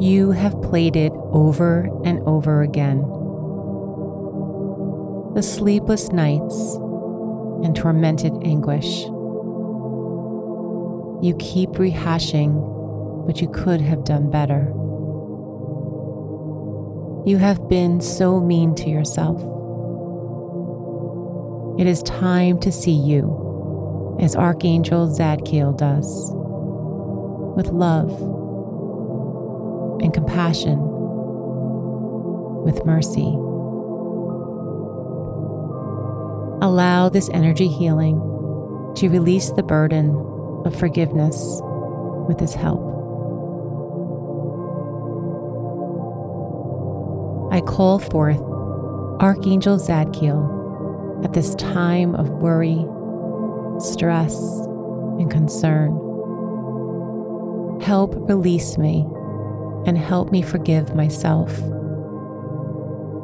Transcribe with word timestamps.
You 0.00 0.30
have 0.30 0.62
played 0.62 0.94
it 0.94 1.12
over 1.32 1.88
and 2.04 2.20
over 2.20 2.62
again. 2.62 3.00
The 5.34 5.42
sleepless 5.42 6.12
nights 6.12 6.76
and 7.64 7.74
tormented 7.74 8.32
anguish. 8.44 9.02
You 11.20 11.34
keep 11.40 11.70
rehashing, 11.70 13.26
but 13.26 13.40
you 13.40 13.48
could 13.48 13.80
have 13.80 14.04
done 14.04 14.30
better. 14.30 14.72
You 17.28 17.38
have 17.38 17.68
been 17.68 18.00
so 18.00 18.38
mean 18.38 18.76
to 18.76 18.88
yourself. 18.88 19.40
It 21.80 21.88
is 21.88 22.04
time 22.04 22.60
to 22.60 22.70
see 22.70 22.92
you 22.92 24.16
as 24.20 24.36
Archangel 24.36 25.08
Zadkiel 25.08 25.76
does, 25.76 26.30
with 27.56 27.66
love 27.72 28.37
and 30.00 30.12
compassion 30.14 30.78
with 32.64 32.84
mercy. 32.84 33.34
Allow 36.60 37.08
this 37.08 37.30
energy 37.32 37.68
healing 37.68 38.16
to 38.96 39.08
release 39.08 39.50
the 39.52 39.62
burden 39.62 40.10
of 40.64 40.74
forgiveness 40.74 41.60
with 42.28 42.40
His 42.40 42.54
help. 42.54 42.84
I 47.52 47.60
call 47.60 47.98
forth 47.98 48.40
Archangel 49.20 49.78
Zadkiel 49.78 51.24
at 51.24 51.32
this 51.32 51.54
time 51.54 52.14
of 52.14 52.28
worry, 52.28 52.84
stress, 53.80 54.36
and 55.18 55.30
concern. 55.30 55.90
Help 57.80 58.14
release 58.28 58.76
me 58.76 59.06
and 59.86 59.96
help 59.98 60.30
me 60.30 60.42
forgive 60.42 60.94
myself. 60.94 61.52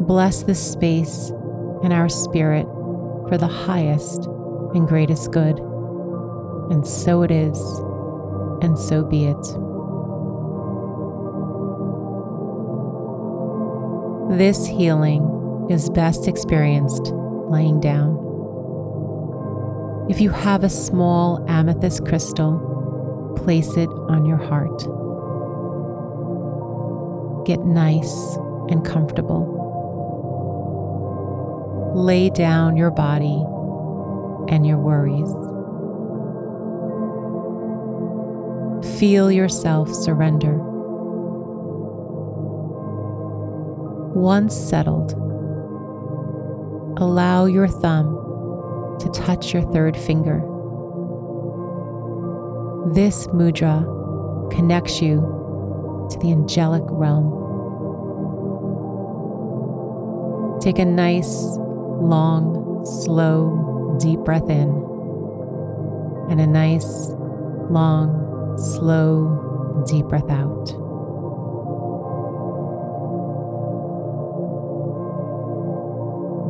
Bless 0.01 0.43
this 0.43 0.73
space 0.73 1.31
and 1.83 1.93
our 1.93 2.09
spirit 2.09 2.67
for 3.29 3.39
the 3.39 3.47
highest 3.47 4.27
and 4.75 4.87
greatest 4.89 5.31
good. 5.31 5.59
And 6.71 6.87
so 6.87 7.23
it 7.23 7.31
is, 7.31 7.59
and 8.63 8.79
so 8.79 9.05
be 9.05 9.27
it. 9.27 9.47
This 14.39 14.67
healing 14.67 15.67
is 15.71 15.91
best 15.91 16.27
experienced 16.27 17.13
lying 17.13 17.81
down. 17.81 18.21
If 20.11 20.21
you 20.21 20.31
have 20.31 20.65
a 20.65 20.71
small 20.71 21.45
amethyst 21.49 22.05
crystal, 22.05 23.33
place 23.37 23.77
it 23.77 23.89
on 24.09 24.27
your 24.27 24.39
heart. 24.39 25.04
Get 27.45 27.61
nice 27.61 28.37
and 28.71 28.85
comfortable. 28.85 29.61
Lay 31.95 32.31
down 32.31 32.77
your 32.77 32.91
body 32.91 33.45
and 34.49 34.67
your 34.67 34.79
worries. 34.79 35.31
Feel 38.99 39.31
yourself 39.31 39.93
surrender. 39.93 40.59
Once 44.15 44.57
settled, 44.57 45.13
allow 46.99 47.45
your 47.45 47.69
thumb 47.69 48.97
to 49.01 49.11
touch 49.11 49.53
your 49.53 49.63
third 49.71 49.97
finger. 49.97 50.39
This 52.95 53.27
mudra 53.29 53.85
connects 54.51 55.03
you 55.03 55.44
to 56.11 56.19
the 56.19 56.31
angelic 56.33 56.83
realm. 56.87 57.43
Take 60.61 60.79
a 60.79 60.85
nice, 60.85 61.43
long, 62.01 62.85
slow, 62.87 63.97
deep 64.01 64.21
breath 64.21 64.49
in, 64.49 64.71
and 66.31 66.41
a 66.41 66.47
nice, 66.47 67.09
long, 67.71 68.57
slow, 68.57 69.85
deep 69.87 70.07
breath 70.07 70.31
out. 70.31 70.65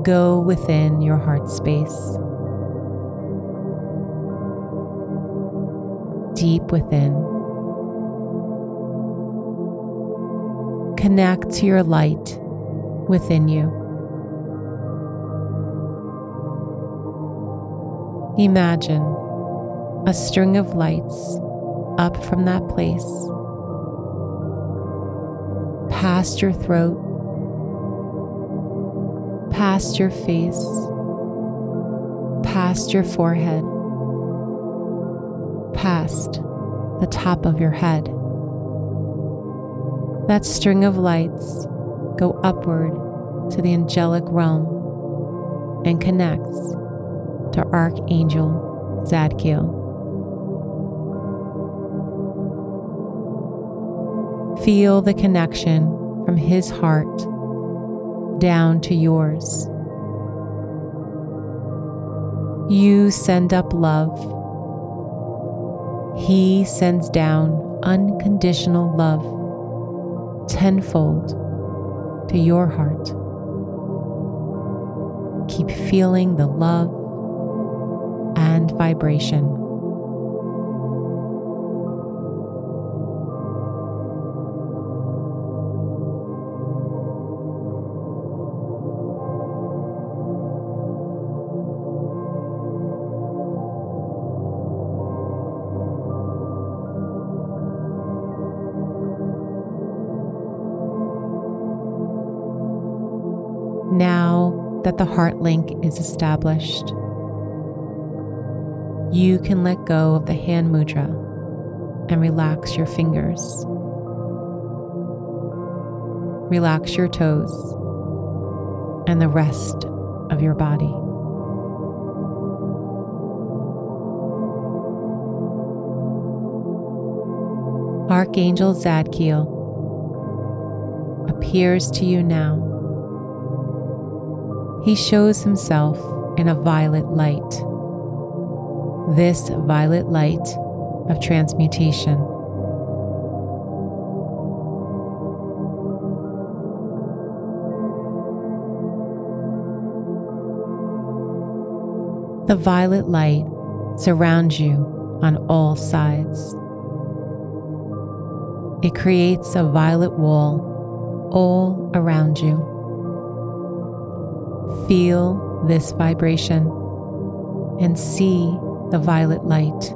Go 0.04 0.38
within 0.38 1.00
your 1.00 1.16
heart 1.16 1.48
space. 1.48 2.19
Deep 6.38 6.70
within. 6.70 7.33
Connect 11.04 11.50
to 11.56 11.66
your 11.66 11.82
light 11.82 12.38
within 13.10 13.47
you. 13.47 13.65
Imagine 18.38 19.03
a 20.06 20.14
string 20.14 20.56
of 20.56 20.75
lights 20.75 21.38
up 21.98 22.25
from 22.25 22.47
that 22.47 22.66
place, 22.69 23.04
past 26.00 26.41
your 26.41 26.54
throat, 26.54 26.97
past 29.50 29.98
your 29.98 30.10
face, 30.10 30.64
past 32.50 32.94
your 32.94 33.05
forehead, 33.05 33.62
past 35.75 36.40
the 37.00 37.08
top 37.11 37.44
of 37.44 37.61
your 37.61 37.73
head. 37.73 38.08
That 40.26 40.47
string 40.47 40.85
of 40.85 40.97
lights 40.97 41.67
go 42.17 42.41
upward 42.43 43.50
to 43.50 43.61
the 43.61 43.75
angelic 43.75 44.25
realm 44.26 45.82
and 45.85 46.00
connects 46.00 46.71
to 47.53 47.62
Archangel 47.71 49.05
Zadkiel. 49.06 49.82
Feel 54.65 55.03
the 55.03 55.12
connection 55.12 55.88
from 56.25 56.38
his 56.38 56.71
heart 56.71 57.19
down 58.41 58.81
to 58.81 58.94
yours. 58.94 59.67
You 62.73 63.11
send 63.11 63.53
up 63.53 63.75
love. 63.75 64.19
He 66.19 66.65
sends 66.65 67.11
down 67.11 67.79
unconditional 67.82 68.97
love 68.97 69.44
tenfold 70.64 71.28
to 72.26 72.38
your 72.38 72.66
heart. 72.66 73.08
Keep 75.46 75.70
feeling 75.90 76.37
the 76.37 76.46
love 76.46 76.88
and 78.38 78.70
vibration. 78.70 79.63
Now 103.92 104.81
that 104.84 104.98
the 104.98 105.04
heart 105.04 105.40
link 105.40 105.84
is 105.84 105.98
established, 105.98 106.88
you 109.12 109.38
can 109.38 109.62
let 109.62 109.84
go 109.84 110.14
of 110.14 110.26
the 110.26 110.34
hand 110.34 110.70
mudra 110.70 111.06
and 112.10 112.20
relax 112.20 112.76
your 112.76 112.86
fingers. 112.86 113.64
Relax 116.50 116.96
your 116.96 117.08
toes 117.08 117.52
and 119.06 119.20
the 119.20 119.28
rest 119.28 119.84
of 120.30 120.42
your 120.42 120.54
body. 120.54 120.92
Archangel 128.10 128.75
Zadkiel 128.75 129.50
appears 131.28 131.90
to 131.92 132.04
you 132.04 132.22
now 132.22 132.74
he 134.84 134.94
shows 134.94 135.42
himself 135.42 135.98
in 136.38 136.48
a 136.48 136.54
violet 136.54 137.06
light. 137.06 137.50
This 139.16 139.48
violet 139.48 140.06
light 140.08 140.46
of 141.08 141.20
transmutation. 141.22 142.19
The 152.46 152.56
violet 152.56 153.08
light 153.08 153.46
surrounds 153.96 154.60
you 154.60 154.72
on 155.22 155.38
all 155.48 155.76
sides. 155.76 156.54
It 158.84 158.94
creates 158.94 159.54
a 159.54 159.64
violet 159.64 160.19
wall 160.19 161.30
all 161.32 161.90
around 161.94 162.38
you. 162.38 162.74
Feel 164.88 165.64
this 165.66 165.92
vibration 165.92 166.66
and 167.81 167.98
see 167.98 168.46
the 168.90 168.98
violet 168.98 169.44
light. 169.44 169.94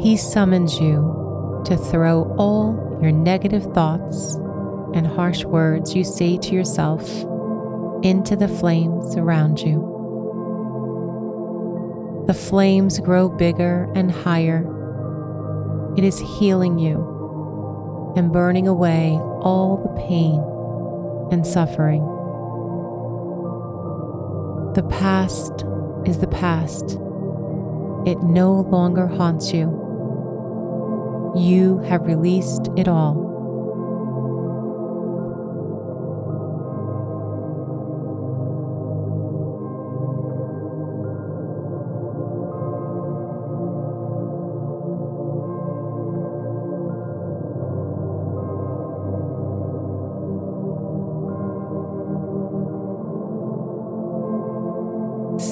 He 0.00 0.16
summons 0.16 0.80
you 0.80 1.62
to 1.66 1.76
throw 1.76 2.34
all 2.38 2.98
your 3.02 3.12
negative 3.12 3.64
thoughts 3.74 4.36
and 4.94 5.06
harsh 5.06 5.44
words 5.44 5.94
you 5.94 6.02
say 6.02 6.38
to 6.38 6.54
yourself 6.54 7.27
into 8.02 8.36
the 8.36 8.48
flames 8.48 9.16
around 9.16 9.60
you. 9.60 9.84
The 12.26 12.34
flames 12.34 13.00
grow 13.00 13.28
bigger 13.28 13.90
and 13.94 14.10
higher. 14.10 14.64
It 15.96 16.04
is 16.04 16.18
healing 16.18 16.78
you 16.78 18.12
and 18.16 18.32
burning 18.32 18.68
away 18.68 19.18
all 19.40 19.78
the 19.82 20.00
pain 20.02 20.40
and 21.32 21.46
suffering. 21.46 22.02
The 24.74 24.82
past 24.90 25.64
is 26.06 26.18
the 26.18 26.26
past. 26.26 26.98
It 28.06 28.22
no 28.22 28.66
longer 28.70 29.06
haunts 29.06 29.52
you. 29.52 29.74
You 31.36 31.78
have 31.80 32.02
released 32.06 32.68
it 32.76 32.88
all. 32.88 33.27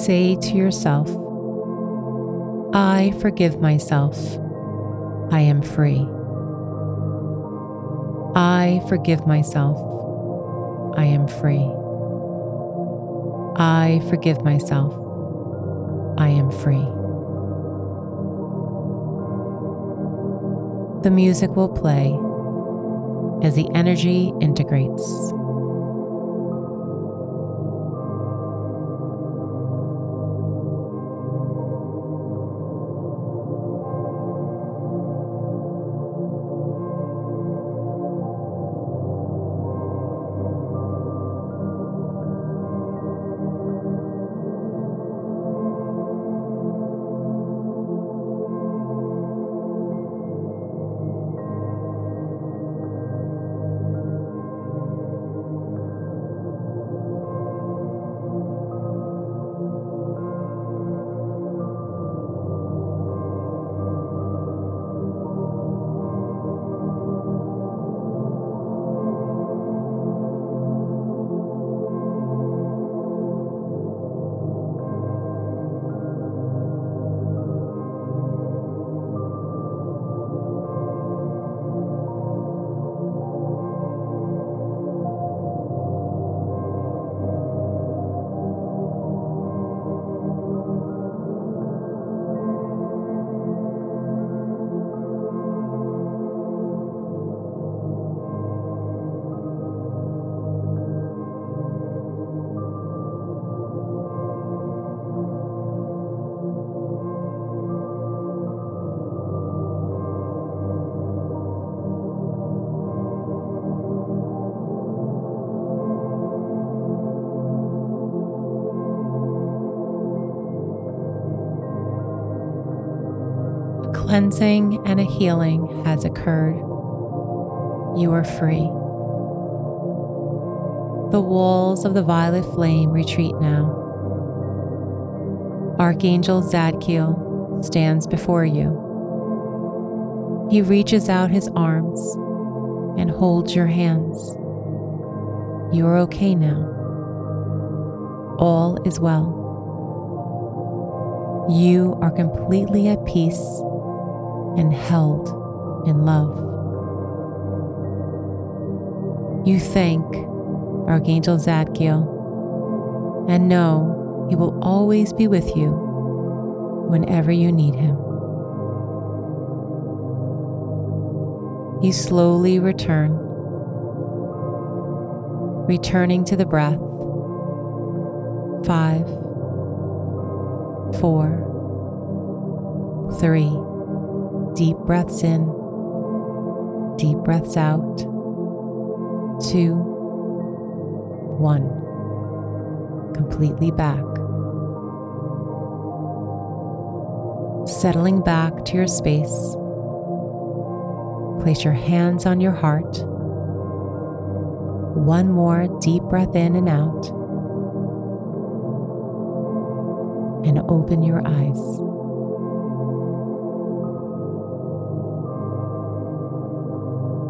Say 0.07 0.37
to 0.37 0.53
yourself, 0.53 1.09
I 2.73 3.13
forgive 3.19 3.59
myself. 3.59 4.17
I 5.33 5.41
am 5.41 5.61
free. 5.61 6.07
I 8.33 8.81
forgive 8.87 9.27
myself. 9.27 9.75
I 10.97 11.03
am 11.03 11.27
free. 11.27 11.69
I 13.57 14.01
forgive 14.07 14.45
myself. 14.45 14.93
I 16.17 16.29
am 16.29 16.51
free. 16.51 16.87
The 21.03 21.11
music 21.11 21.53
will 21.57 21.67
play 21.83 22.17
as 23.45 23.55
the 23.55 23.69
energy 23.75 24.31
integrates. 24.39 25.03
Cleansing 124.07 124.81
and 124.85 125.01
a 125.01 125.03
healing 125.03 125.83
has 125.83 126.05
occurred. 126.05 126.55
You 127.99 128.13
are 128.13 128.23
free. 128.23 128.65
The 131.11 131.19
walls 131.19 131.83
of 131.83 131.93
the 131.93 132.03
violet 132.03 132.45
flame 132.53 132.91
retreat 132.91 133.35
now. 133.41 133.65
Archangel 135.77 136.41
Zadkiel 136.41 137.65
stands 137.65 138.07
before 138.07 138.45
you. 138.45 138.85
He 140.49 140.61
reaches 140.61 141.09
out 141.09 141.29
his 141.29 141.49
arms 141.57 141.99
and 142.97 143.11
holds 143.11 143.53
your 143.53 143.67
hands. 143.67 144.37
You 145.75 145.85
are 145.85 145.97
okay 145.97 146.33
now. 146.33 146.63
All 148.39 148.81
is 148.85 149.01
well. 149.01 149.33
You 151.49 151.97
are 152.01 152.11
completely 152.11 152.87
at 152.87 153.05
peace 153.05 153.61
and 154.57 154.73
held 154.73 155.29
in 155.87 156.03
love. 156.03 156.35
You 159.47 159.59
thank 159.59 160.03
Archangel 160.89 161.37
Zadkiel 161.37 162.15
and 163.29 163.47
know 163.47 164.27
he 164.29 164.35
will 164.35 164.57
always 164.61 165.13
be 165.13 165.27
with 165.27 165.55
you 165.55 165.71
whenever 166.89 167.31
you 167.31 167.51
need 167.51 167.75
him. 167.75 167.95
You 171.81 171.93
slowly 171.93 172.59
return, 172.59 173.11
returning 175.67 176.25
to 176.25 176.35
the 176.35 176.45
breath. 176.45 176.79
Five, 178.65 179.05
four, 180.99 181.43
three. 183.19 183.76
Deep 184.57 184.77
breaths 184.77 185.21
in, 185.21 185.45
deep 186.97 187.17
breaths 187.19 187.55
out. 187.57 187.97
Two, 189.51 189.75
one. 191.37 191.69
Completely 193.13 193.69
back. 193.69 194.03
Settling 197.67 198.23
back 198.23 198.65
to 198.65 198.73
your 198.73 198.87
space. 198.87 199.55
Place 201.43 201.63
your 201.63 201.73
hands 201.73 202.25
on 202.25 202.41
your 202.41 202.53
heart. 202.53 202.97
One 204.97 205.31
more 205.31 205.67
deep 205.81 206.01
breath 206.01 206.35
in 206.35 206.55
and 206.55 206.67
out. 206.67 207.09
And 210.47 210.57
open 210.67 211.03
your 211.03 211.21
eyes. 211.27 211.86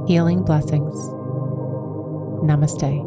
Healing 0.08 0.42
blessings. 0.44 0.96
Namaste. 2.40 3.07